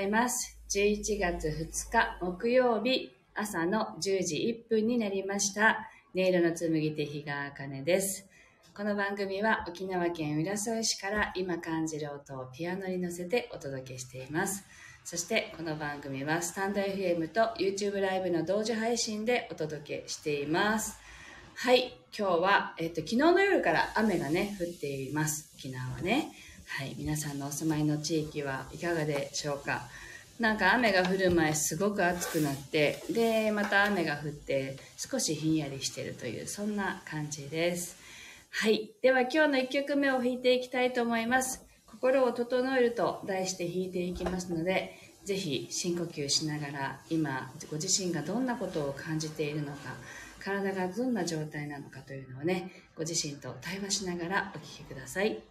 [0.00, 0.58] ございます。
[0.70, 5.90] 11月2日木曜日朝の10時1分になりました。
[6.14, 8.26] 音色の紡手日川茜です。
[8.74, 14.64] この番組は沖縄県浦添市から今感じる音をピアノに乗せてお届けしています。
[15.04, 20.98] そしてこの番組はスタンド FM と YouTube ライブの同時配信でお届けしています。
[21.56, 25.52] はい、今日は、えっと、昨日の夜から雨がね、降っています。
[25.58, 26.32] 沖縄はね。
[26.72, 29.82] はい、皆さんのお住まいの地域はいかがでしょうか？
[30.38, 37.98] なんか雨が降る前すごく暑くなって、で、また雨が降って少しひんやりしてるという、そんな感じです。
[38.50, 38.92] はい。
[39.02, 41.66] では今日の1曲目を弾いていきたいと思います。
[41.86, 49.96] 心を整えると題して弾いていきますので、ぜひ深呼吸しながら今ご自身がどんなことを感じているのか、
[50.38, 55.42] 体がどんな状態なのかというのをね、ご自身と対話しながらお聴きください。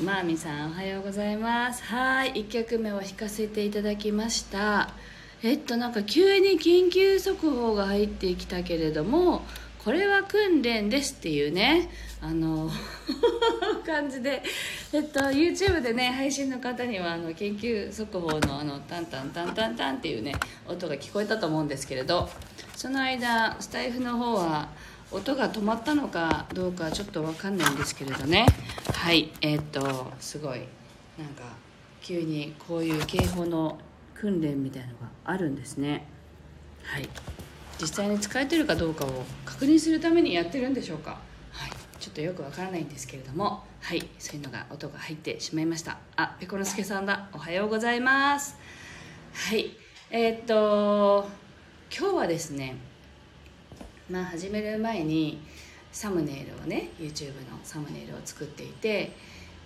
[0.00, 1.82] あ、まあみさんおはようございます。
[1.84, 4.90] はい、一曲目を弾かせていただきました。
[5.42, 9.42] えっとなんか急に緊急速報が入ってきたけれども、
[9.84, 11.88] これは訓練ですっていうね、
[12.20, 12.70] あの
[13.86, 14.42] 感じで、
[14.92, 20.34] えっと YouTube でね配信の方にはあの緊急速報のあのタンタンタンタンタンっていうね
[20.66, 22.28] 音が聞こえたと思うんですけれど、
[22.76, 24.68] その間スタイフの方は。
[25.10, 28.46] 音が止まったのかどうかちょっと分かんないんですけれどね。
[28.92, 30.60] はいえー、っとすごい。
[31.18, 31.44] なんか
[32.02, 33.78] 急にこういう警報の
[34.14, 36.06] 訓練みたいのがあるんですね。
[36.82, 37.08] はい。
[37.80, 41.18] 実際に使えてるかどうかを確認するためにやってるんでしょうか。
[41.52, 41.70] はい。
[41.98, 43.64] ちょっとよくわからないんですけれども。
[43.80, 44.06] はい。
[44.18, 45.96] そういうのが音が入ってしまいました。
[46.16, 47.28] あペコのすけさんだ。
[47.32, 48.56] おはようございます。
[49.32, 49.70] はい。
[50.10, 51.28] えー、っと
[51.96, 52.76] 今日はですね
[54.10, 55.38] まあ始める前に
[55.92, 59.12] サムネイルをね YouTube のサムネイルを作っていて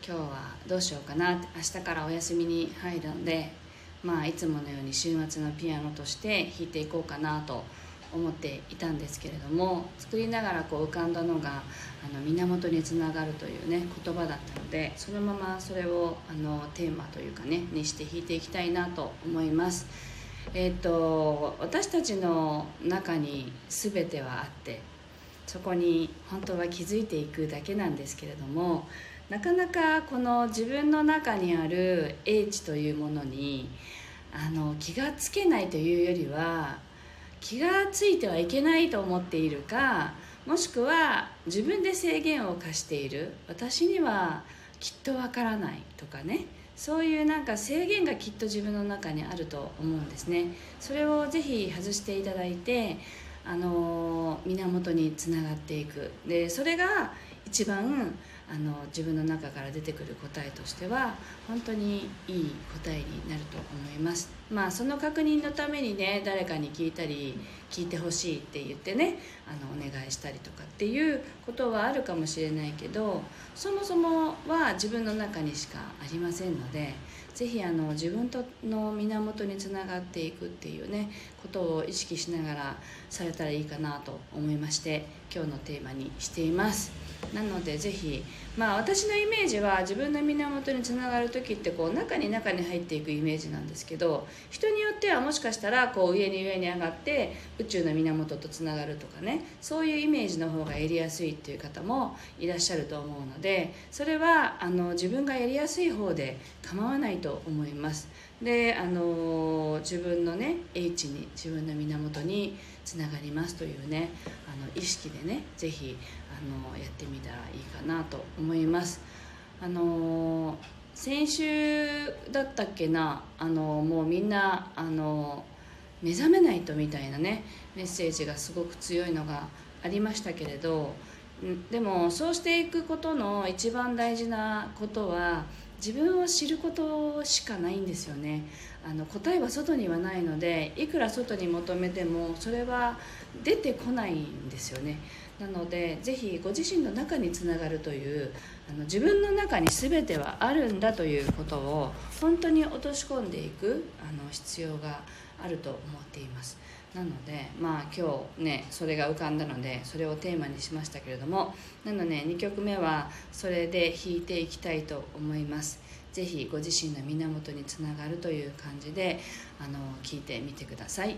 [0.04, 3.52] 今日はどうしようかなって明日からお休みに入るので
[4.02, 7.62] まあいつものように週末のピアノとして弾いていこうかなと
[8.12, 11.62] 思っていたんですけれども作りながらこう浮かんだのが
[12.04, 19.86] あの源につながるというね言葉だったのでそのままそれをあのテーマというかねにして弾いていきたいなと思います。
[20.54, 24.80] えーと、私たちの中に全てはあって
[25.46, 28.86] そこに本当は気づいていくだけなんですけれども
[29.28, 33.68] なかなかこの自分の中にある英知というものに
[34.32, 36.78] あの気がつけないというよりは
[37.40, 40.12] 気がついてはいけないと思っているか
[40.46, 44.42] もしくは自分で制限を課している私には
[44.80, 46.46] きっとわからないとかね
[46.76, 50.46] そういうなんか制限がきっと自分の中にあると思うんですね。
[50.80, 52.96] それをぜひ外していただいて
[53.44, 56.10] あの源につながっていく。
[56.26, 57.12] でそれが
[57.46, 58.14] 一番
[58.50, 61.14] あの自分の中から出てくる答えとしては
[61.48, 64.30] 本当にいい答えになると思います。
[64.50, 67.38] まあその確認のためにね誰かに聞いたり
[67.70, 73.22] 聞いてほしいって言ってねあのお願いしたりとかっていうことはあるかもしれないけど
[73.54, 76.94] そもそもは自分の中にしかありませんので
[77.34, 82.76] ぜひあの自分との源につながっていくっていうねことを意識しながら
[83.08, 87.01] されたらいいかなと思いまして今日のテーマにしています。
[87.34, 88.22] なのでぜひ
[88.56, 108.08] まあ私のイメージは自分の源につながる時ってこう中に中に入っていくイメージなんですけど人によってはもしかしたらこう上に上に上がって宇宙の源とつながるとかねそういうイメージの方がやりやすいっていう方もいらっしゃると思うのでそれはあの自分がやりやすい方で構わないと思います。
[108.42, 114.10] であの自分のね英知に自分の源につながりますというね
[114.48, 115.96] あの意識でね是非
[116.38, 119.00] あのやってみたらいいかなと思います。
[119.60, 120.56] あの
[120.94, 121.86] 先週
[122.30, 125.44] だったっけなあのもうみんなあの
[126.02, 127.44] 目覚めないとみたいなね
[127.76, 129.46] メッセージがすごく強いのが
[129.84, 130.94] ありましたけれど
[131.70, 135.44] でもそうしていくことの一番大事なことは
[135.84, 138.44] 自分を知ることしかないんですよね。
[138.88, 142.96] あの答えは外にはないのでいくら外に求めてもそれは
[143.42, 145.00] 出てこないんですよね。
[145.42, 148.30] なのでぜひご自身の中につながるという
[148.70, 155.00] あの自分の中に全てはあるんだということを本当に落とし込んでいくあの必要が
[155.42, 156.56] あると思っています
[156.94, 161.52] なのでまあ今日ねそれが浮かんだのでそれをテーマにしましたけれども
[161.84, 165.80] なので2曲目はそれで弾いていきたいと思います
[166.12, 169.18] 是非ご自身の源につながるという感じで
[169.58, 171.16] あの聞いてみてください。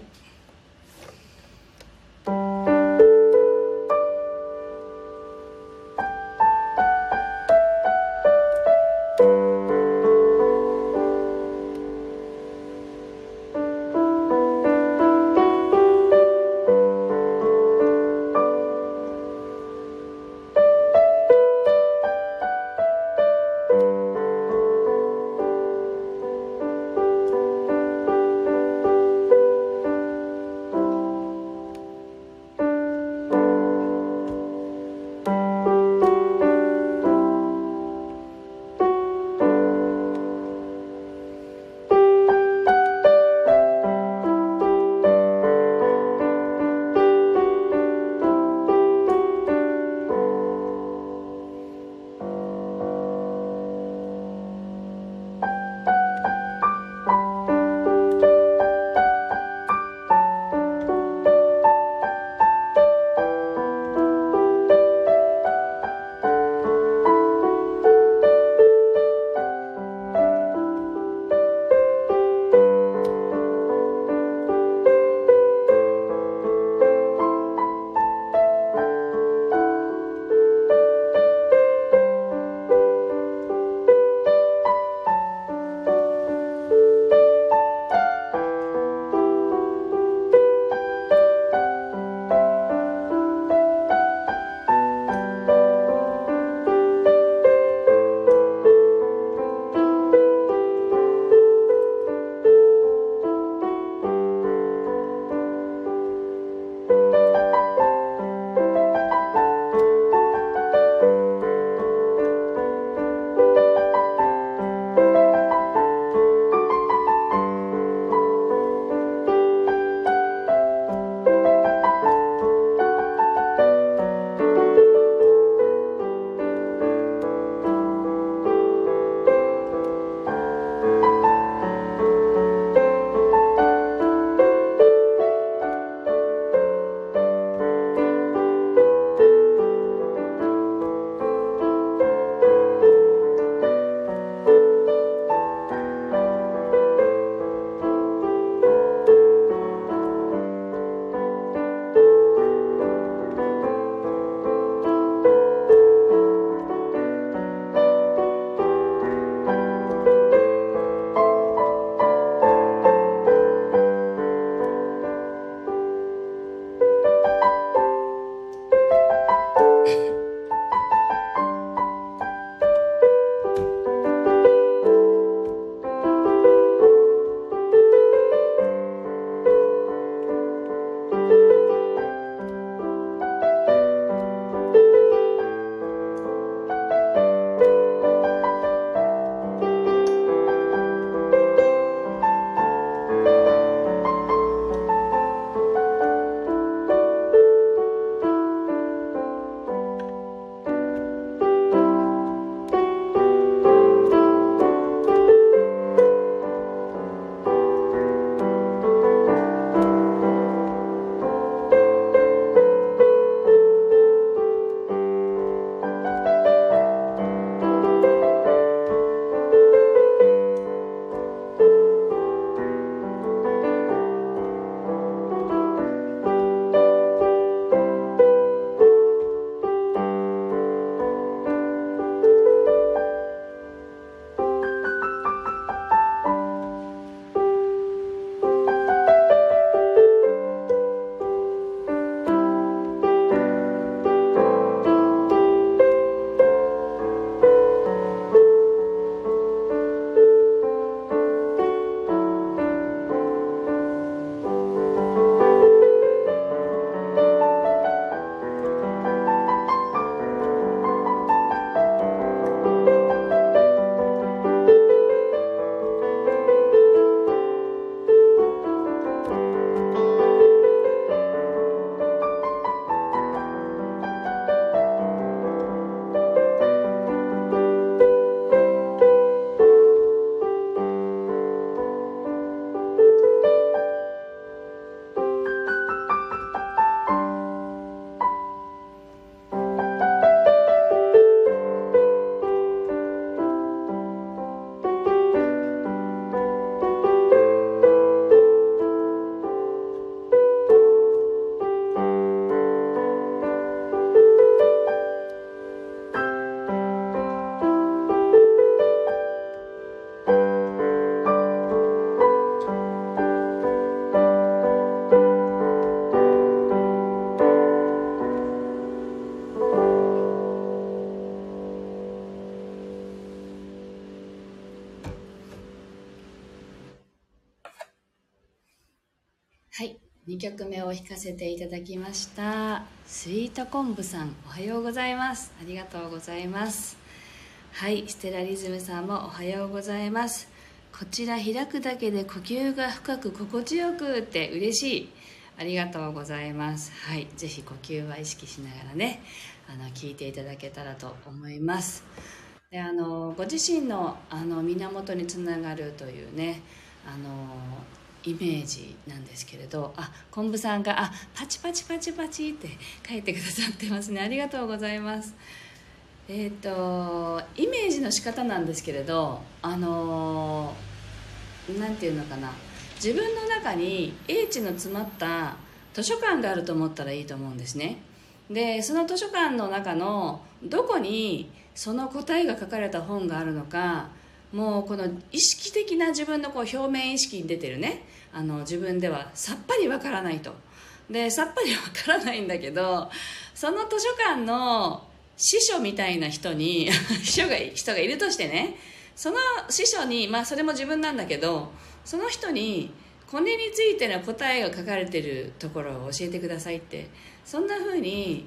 [329.77, 329.99] はい。
[330.29, 332.85] 2曲目を弾かせていただきました。
[333.07, 335.53] スイート昆布さんおはようございます。
[335.61, 336.97] ありがとうございます。
[337.73, 338.05] はい。
[338.07, 340.47] ステラリズムさんもおはようございます。
[340.97, 345.13] こちら開くだけで呼吸が深く心地よくって嬉しい。
[345.59, 346.93] ありがとうございます。
[347.09, 347.27] はい。
[347.35, 349.25] ぜひ呼吸は意識しながらね
[349.69, 352.05] あの聞いていただけたらと思います。
[352.71, 356.63] であのご自身のあの源につながるというね
[357.05, 357.49] あの
[358.27, 362.69] イメージなんですけれどあ昆布さんがあパチパチパチパチって
[363.07, 364.21] 書いてくださってますね。
[364.21, 365.35] ありがとうございます。
[366.29, 370.75] えっ、ー、とイメージの仕方なんですけれどあの
[371.79, 372.53] 何て言うのかな。
[372.97, 375.57] 自分の中に英知の詰まった
[375.93, 377.99] 図書館があると思ったらいいと思うんですね。
[378.51, 384.09] でその図書館の中のどこにその答えが書かれた本があるのか
[384.53, 388.05] もうこの意識的な自分のこう表面意識に出てるね。
[388.35, 390.53] あの自分ではさっぱりわからないと。
[391.09, 393.11] でさっぱりわからないんだけど
[393.55, 396.91] その図書館の師匠みたいな人に
[397.23, 398.77] 人が人がいるとしてね
[399.15, 399.37] その
[399.69, 401.71] 師匠にまあそれも自分なんだけど
[402.05, 402.93] その人に
[403.31, 407.09] これについての答えが書かれてるところを教えてくださいって
[407.45, 408.47] そんな風に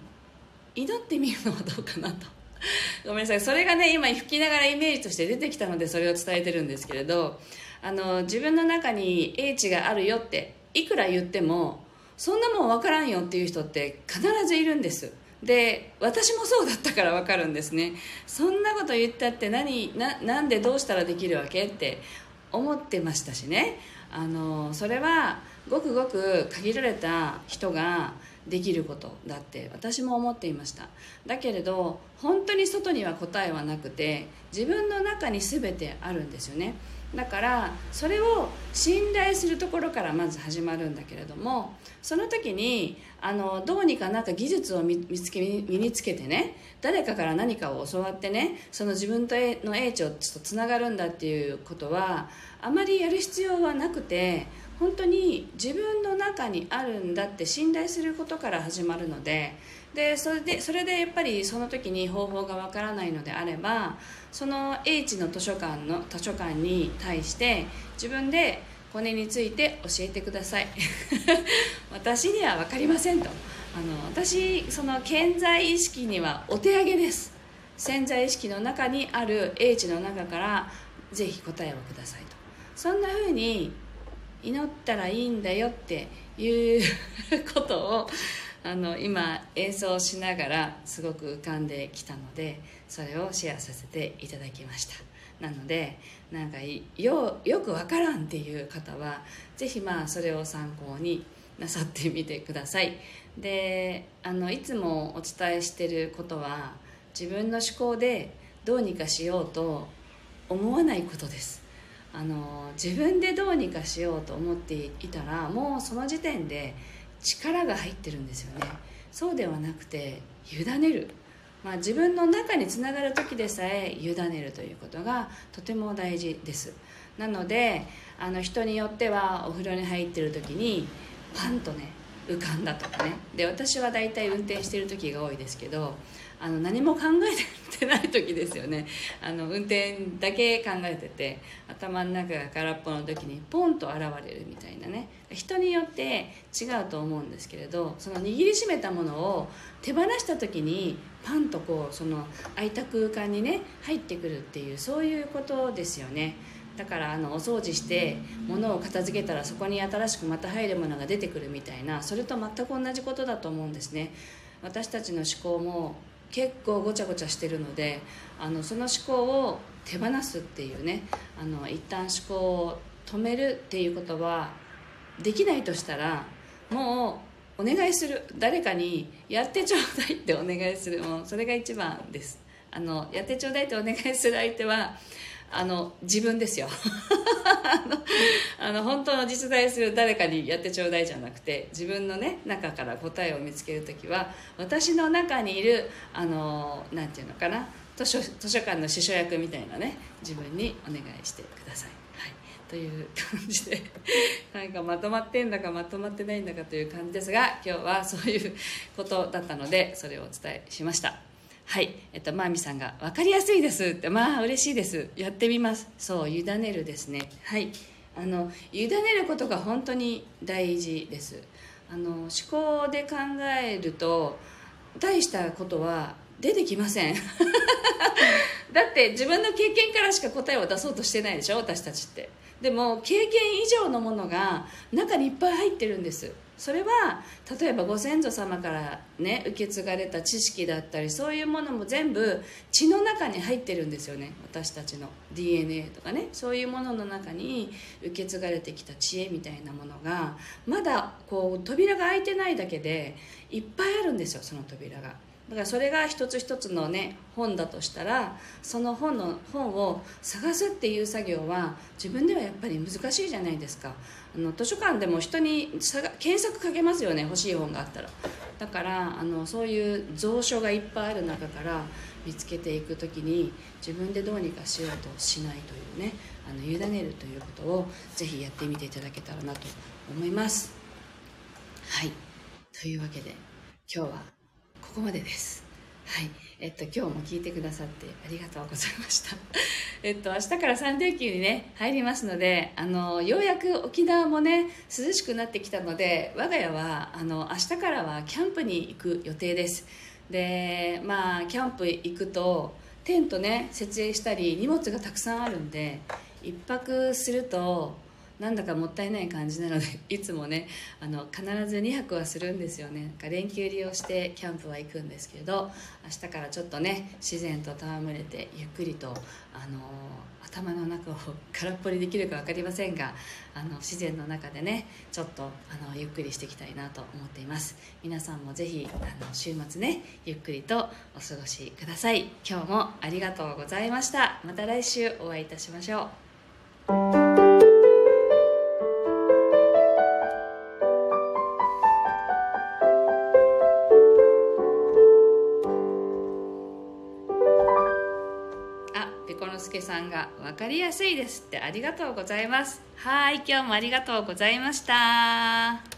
[0.75, 2.27] 祈ってみるのはどうかなと。
[3.05, 3.41] ごめんなさい。
[3.41, 7.39] それがね今吹きながらイメージとして出てきたのでそれを伝えてるんですけれど
[7.81, 11.85] あの自分の中に英知があるよっていくら言っても
[12.17, 15.13] そんなもん分からんよっていう人って必ずいるんです。
[15.43, 17.93] で私もそうだったから分かるんですね。
[18.25, 22.01] そんなこと言ったって何ななんでどうしたらできるわけって
[22.51, 23.79] 思ってましたしね。
[24.11, 28.13] あのそれはごくごく限られた人が
[28.49, 30.87] できることだって私も思っていました。
[31.25, 36.75] だけれど本当に外には答えはなくて自分の中に全てあるんですよね。
[37.15, 52.29] だからそれを信頼するところからまず始まるんだけれどもその時にあのどうにかなんか技術を見つけ身につけてね誰かから何かを教わってねその自分との英知をちょっとつながるんだっていうことは
[52.61, 54.47] あまりやる必要はなくて
[54.79, 59.55] 本当に自分の中にあるんだって信頼することから始まるので
[59.93, 63.97] でそれでそれでやっぱりその時に方法がわからないのであれば
[64.31, 68.61] その H の図書館の図書館に対して自分で
[68.93, 70.67] これについて教えてください。
[71.91, 73.29] 私には分かりませんと。
[73.75, 77.33] あの私その健在意識にはお手上げです。
[77.75, 80.71] 潜在意識の中にある英知の中から
[81.11, 82.27] ぜひ答えをくださいと。
[82.75, 83.71] そんな風に
[84.47, 86.81] 祈ったらいいんだよっていう
[87.53, 88.07] ことを
[88.63, 94.95] あの今演奏しながらすごく浮かんできたのでそれをシェアさせていただきました。
[95.41, 95.99] なので
[96.31, 96.57] なんか
[96.95, 99.21] よよくわからんっていう方は
[99.57, 101.25] 是非まあそれを参考に
[101.59, 102.97] なさってみてください。
[103.37, 106.71] であのいつもお伝えしてることは
[107.19, 109.87] 自分の思考でどうにかしようと
[110.49, 111.66] 思わないことです。
[112.19, 116.73] あの自分でどうにかしようと思っていたらもうその時点で
[117.21, 118.65] 力が入ってるんですよね。
[119.11, 121.09] そうではなくて委ねる、
[121.63, 126.73] まあ、自分の中につながる時でさえ委ねるということがとても大事です。
[127.19, 127.83] なので
[128.19, 130.87] あの人によってはお風呂に入ってる時に
[131.35, 131.91] パンとね
[132.27, 133.13] 浮かんだとかね。
[133.35, 135.93] で私は大体運転してる時が多いですけど
[136.39, 138.85] あの何も考えてない時ですよね。
[139.21, 145.07] あの運転だけ考えてて頭の中が空っぽの時にポンと現れるみたいなね。
[145.31, 149.47] 人によって違うと思うんですけれどその握りしめたものを
[149.81, 156.35] 手放した時にパンとこうその空いた空間にね入ってくるっていうそういうことですよね。
[156.77, 164.13] だからあのお掃除して物を片付けたらそこに新しくまた入るものが出てくるみたいなそれと全く同じことだと思うんですね。
[164.61, 165.95] 私たちの思考も
[166.31, 168.01] 結構ごちゃごちゃしてるので
[168.39, 171.03] あのその思考を手放すっていうね
[171.39, 174.49] あの一旦思考を止めるっていうことは
[175.21, 176.25] できないとしたら
[176.69, 177.21] も
[177.57, 178.23] うお願いする。
[178.37, 181.01] 誰かにやってちょうだいってお願いする。
[181.01, 182.39] もうそれが一番です。
[182.69, 184.95] あのやってちょうだいってお願いする相手は
[185.51, 186.67] あの自分ですよ
[188.59, 201.89] あの本当の実在する誰かにやってちょうだいじゃなくて自分のね中から答えを見つける時は私の中にいるあのなんていうのかな図書図書館の司書役みたいなね自分にお願いしてください。
[202.19, 202.31] はい
[202.69, 203.81] という感じで
[204.53, 208.55] なんかまとまってんだかまとまってないんだかという感じですが今日はそういう
[208.95, 211.26] ことだったのでそれをお伝えしました。
[211.67, 215.09] はい、えっと、まーみさんが、分かりやすいですって、まあ、嬉しいです。
[215.17, 215.89] やってみます。
[215.97, 217.29] そう、委ねるですね。
[217.43, 217.73] はい、
[218.15, 221.43] あの委ねることが本当に大事です。
[221.91, 223.17] あの思考で考
[223.61, 224.37] えると
[224.99, 227.15] 大したことは出てきません。
[228.71, 232.29] だって自分の経験からしか答えを出そうとしてないでしょ私たちって。
[232.61, 236.31] でも経験以上のものが中にいっぱい入ってるんです。
[236.57, 237.21] それは
[237.59, 253.15] 例えばご先祖様からね受け継がれた知識だったりそういうものも全部血の中に入ってるんですよね私たちの DNA とかねそういうものの中に受け継がれてきた知恵みたいなものがまだこう扉が開いてないだけで
[253.51, 255.26] いっぱいあるんですよその扉が。
[255.49, 263.93] だからそれが一つ一つのね本だとしたらその本の本を探すっていう作業は自分ではやっぱり難しいじゃないですか。
[264.35, 265.79] あの図書館でも人に
[266.19, 268.09] 検索かけますよね欲しい本があったら。
[268.59, 271.83] だからあのそういう蔵書がいっぱいある中から
[272.25, 276.13] 見つけていく時に自分でどうにかしようとしないというね
[276.49, 279.61] あの委ねるということをぜひやってみていただけたらなと
[280.11, 280.73] 思います。
[281.89, 282.11] はい。
[282.79, 283.31] というわけで
[283.93, 284.36] 今日は
[284.97, 285.63] ここまでです。
[286.07, 286.31] はい。
[286.59, 289.37] えっと、今日も聞いてくださってありがとうございました。
[290.01, 299.85] えっと、明日から3連休にね、入りますので、あの、ようやく沖縄もね、涼しくなってきたので、我が家は、あの、明日からはキャンプに行く予定です。
[300.31, 305.99] で、まあ、キャンプ行くと、テントね、設営したり、荷物がたくさんあるんで、
[306.41, 307.95] 1泊すると、
[308.39, 310.67] なんだかもったいない感じなので いつもね
[310.99, 313.13] あの必ず2泊はするんですよね。
[313.19, 315.71] か連休利用してキャンプは行くんですけど
[316.03, 319.09] 明日からちょっとね自然と戯れてゆっくりと
[319.53, 319.79] あの
[320.45, 321.15] 頭の中を
[321.51, 323.13] 空っぽにできるか分かりませんが
[323.53, 327.75] あの自然の中でねちょっとあのゆっくりしていきたいなと思っています。
[328.03, 332.29] 皆さんもぜひあの週末ねゆっくりとお過ごしください。
[332.47, 334.39] 今日もありがとうございました。
[334.43, 336.09] また来週お会いいたしましょ
[336.87, 337.16] う。
[350.57, 352.81] かりやすいですってありがとうございます。
[352.97, 355.96] はい、今日もありがとうございました。